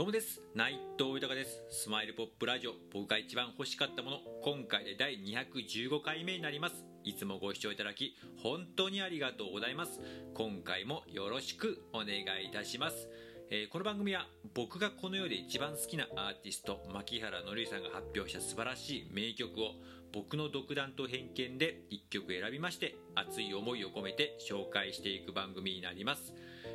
[0.00, 0.40] どうもです。
[0.54, 1.62] 内藤豊です。
[1.68, 2.72] スマイルポップラジオ。
[2.90, 4.16] 僕が一番欲しかったもの。
[4.42, 6.86] 今回で第215回目になります。
[7.04, 10.00] いつもご視聴いただき本当にありがとうございます。
[10.32, 13.10] 今回もよろしくお願いいたします。
[13.50, 19.72] えー、この番組は僕がこの世で一番好きなアーティスト牧原紀之さんが発表した素晴らしい名曲を
[20.14, 26.32] 僕の独断と偏見で1曲選びまして熱い思いを込めて紹介していく番組になります、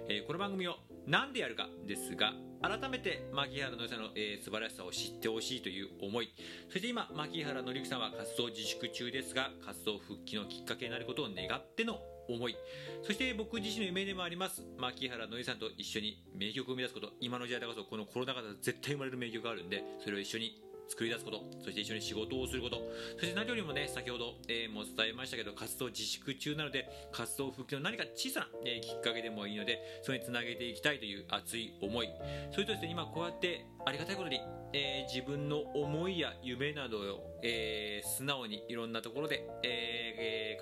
[0.10, 0.76] えー、この番組を
[1.08, 6.34] 何でやるかですが改めて牧原紀之さんの、えー、素晴らしさを知ってほしいという思い。
[6.70, 12.58] そして今牧原紀之さんは活動自粛中ですが活動復帰のきっかけになることを願っての思い。
[13.04, 14.64] そして僕自身の夢でもあります。
[14.80, 17.12] 牧原のりさんと一緒に名曲を生み出すこと。
[17.22, 22.78] 今の時代だからこのコロナ禍で絶対生まれる名曲があるんでそれを一緒に作り出すことそして一緒に仕事をすること。
[23.18, 32.10] そして何よりもね先ほど、えー、も伝えましたけど活動自粛中なので活動復帰の何か小さな、えー、きっかけでもいいのでそれにつなげていきたいという熱い思い。
[32.52, 34.40] それとですね今こうやってありがたいことに、
[34.74, 40.05] えー、自分の思いや夢などを、え、素直にいろんなところで、え、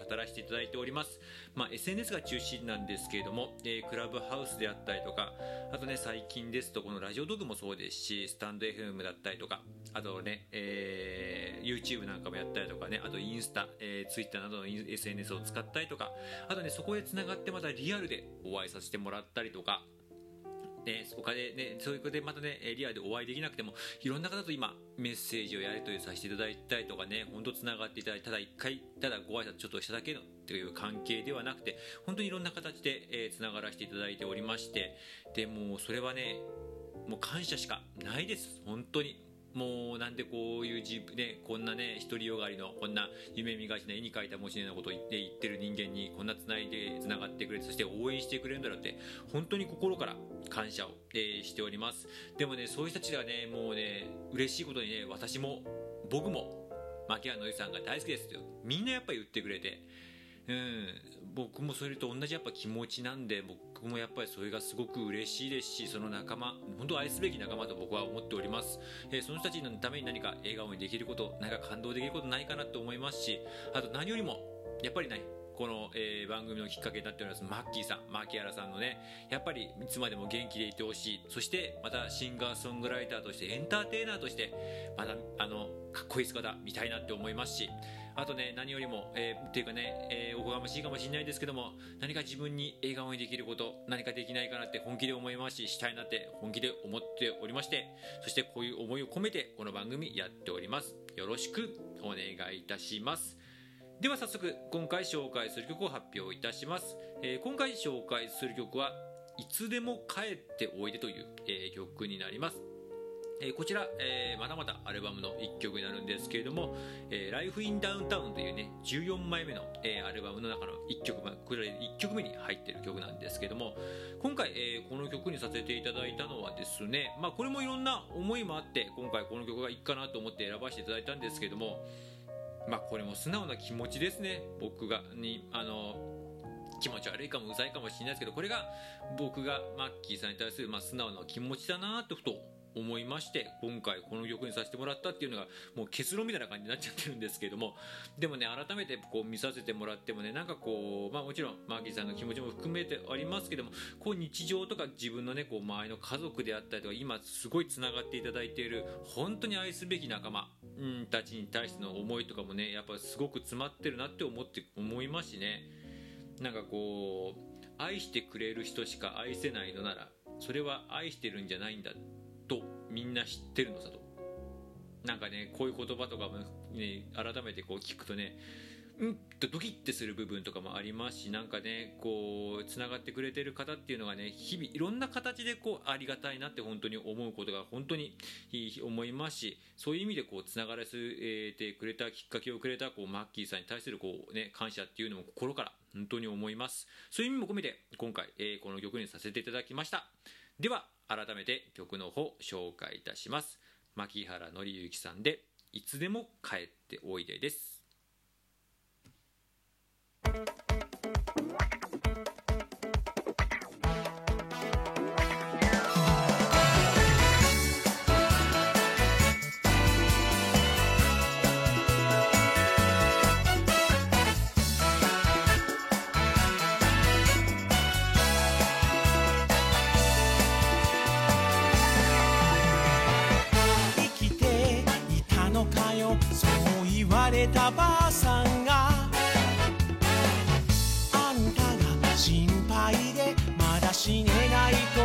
[0.04, 1.20] 語らせていただいております、
[1.56, 5.34] まあ、SNS が中心なんですけれども、えクラブハウスであったりとか
[5.72, 9.62] あとね最近ですとこのラジオドグもそうですしスタンド FM だったりとか
[9.94, 16.12] あとね、え YouTube なんかもやったりとかねあとインスタ、え Twitter などの SNS を使ったりとか
[16.50, 19.84] あとねそこでつながってまたリアルでお会いさせてもらったりとか
[20.86, 34.98] ね、お金ね、そういうことでまたね、リアルでお会いできなくても、いろんな方と今、メッセージをやり取りさせていただいたりとかね、本当つながっていただい、ただ一回、ただご挨拶ちょっとしただけのという関係ではなくて、本当にいろんな形で、えー、つながらせていただいておりまして、
[35.36, 36.36] でもそれはね、
[37.08, 39.33] もう感謝しかないです、本当に。
[39.54, 48.98] もうなんでこういう自分ねこんなね独りよがりのこんな夢見がちな絵に描いた文字のようなことを言って言ってる人間にこんなつないでつながってくれてそして応援してくれるんだろうって
[49.32, 50.16] 本当に心から
[50.50, 52.08] 感謝を、えー、しております。
[52.38, 55.62] でもねそういう人たちがねもうね嬉しいことにね私も
[56.10, 56.70] 僕も
[57.08, 58.42] 牧原のりさんが大好きですよ。
[58.64, 59.80] みんなやっぱり言ってくれて
[60.48, 60.88] うん、
[61.36, 68.80] 僕もそれと同じやっぱ気持ちなんで僕もやっぱりそれがすごく嬉しいですしその仲間本当愛すべき仲間と僕は思っております、
[69.12, 73.40] えー、その人たちのために何か笑顔にできること何か感動できることないかなと思いますし
[73.74, 74.38] あと何よりも
[74.84, 75.22] やっぱりね
[75.56, 78.98] この、えー、番組のきっかけになっておりますマッキーさん牧原さんのね
[79.30, 81.20] やっぱりいつまでも元気でいてほしい。
[81.30, 84.52] そしてまたシンガーソングライターとしてエンターテイナーとして
[84.98, 87.70] またあのかっこいい姿見たいなって思いますし
[88.16, 97.88] あとね何よりも、えー、っていうかね、えー、おこがましいかもしれないですけども何か自分に笑顔にできること何かできないかなって本気で思いますししたいなって本気で思っておりまして
[98.22, 100.96] そしてこういう思いを込めてこの番組やっております。
[101.16, 101.70] よろしく
[102.02, 103.38] お願いいたします。
[104.02, 108.92] では早速今回紹介する曲を発表いたします、えー、今回紹介する曲は
[109.38, 112.73] いつでも帰っておいでという、えー、曲になります。
[113.42, 116.76] え、こちら、えー、またまたアルバムの1曲になるんですけれども
[117.12, 123.76] 「えー、Life in Downtown」というね14枚目の、えー、アルバムの中の1曲これ1曲目に入っている曲なんですけども
[124.22, 131.86] 今回、えー、この曲にさせていただいたのはですねまあこれもいろんな思いもあって今回この曲がいいかなと思って選ばせていただいたんですけども
[132.68, 135.96] まあこれも素直な気持ちですね僕がにあの
[136.82, 138.70] 気持ち悪いかもうざいかもしれないですけどこれが
[139.18, 147.76] 僕がマッキーさんに対する、まあ、素直な気持ちだなとふと思いまして今回この曲にさせてもらったっていうのがもう結論みたいな感じになっちゃってるんですけども
[148.18, 160.48] でもね改めてこう見させてもらってもねなんかこうまあもちろんマーキーさんの気持ちも含めてありますけどもこう日常とか自分のねこう周りの家族であったりとか今すごいつながっていただいている本当に愛すべき仲間、
[160.80, 165.62] うん、たちに対しての思いとかもねやっぱすごく詰まってるなって思って思いますしね。
[166.42, 170.08] なんかこう愛してくれる人しか愛せないのなら
[170.40, 171.92] それは愛してるんじゃないんだ。
[171.92, 171.98] と
[172.94, 173.82] みんな知ってるの？
[173.82, 174.00] さと
[175.04, 176.38] なんかねこういう言葉とかも
[176.74, 178.38] ね改めてこう聞くとね
[179.00, 188.16] うんとドキッてする部分とかもありますしなんかねこうつながってくれてる方っていうのがね日々いろんな形でこうありがたいなって本当に思うことが本当に
[188.86, 196.88] 思いますしそういう意味でこうつながらせてくれたきっかけをくれたこうマッキーさんに対するこう、ね、感謝っていうのも心から本当に思います。
[197.10, 200.06] そういう意味も込めて今回、えー、この曲にさせていただきました。
[200.60, 203.60] では改めて曲の方紹介いたします。
[203.96, 205.40] 牧原紀之さんで
[205.72, 207.84] いつでも帰っておいでです。
[237.48, 238.90] たばあさんが」
[241.14, 241.62] 「あんた
[242.10, 245.02] が心配でまだ死ねないと」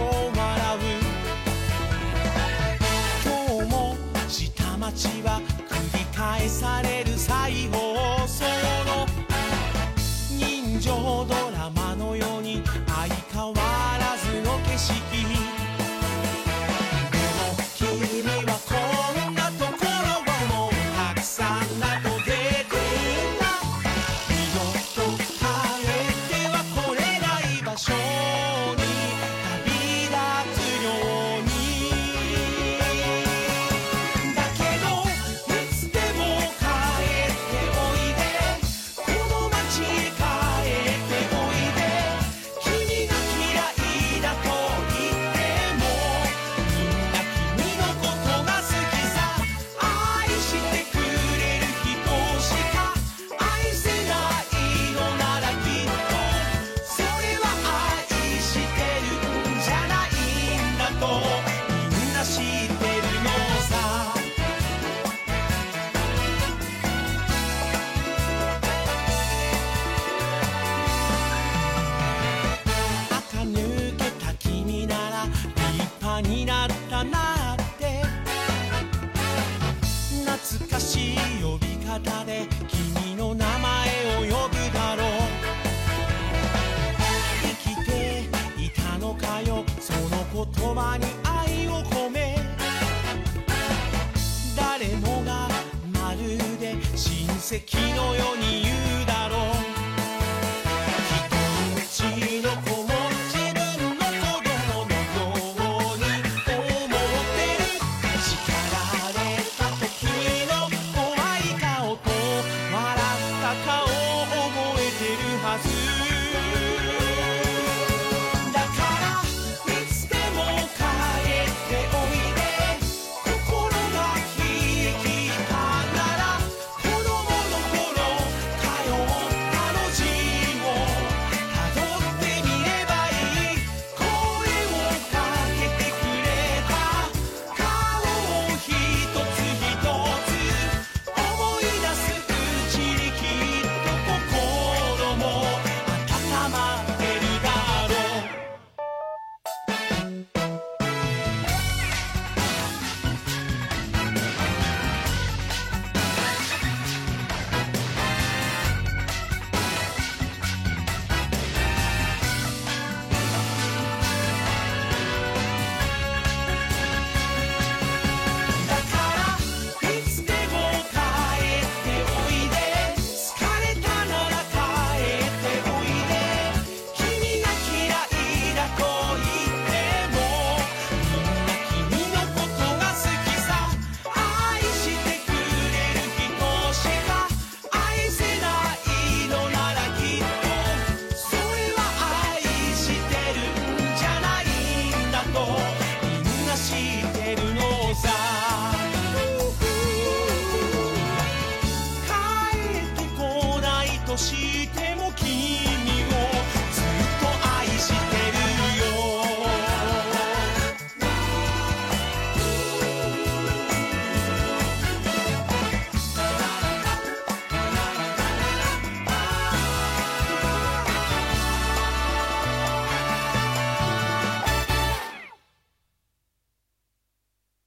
[97.67, 98.88] 奇のように言う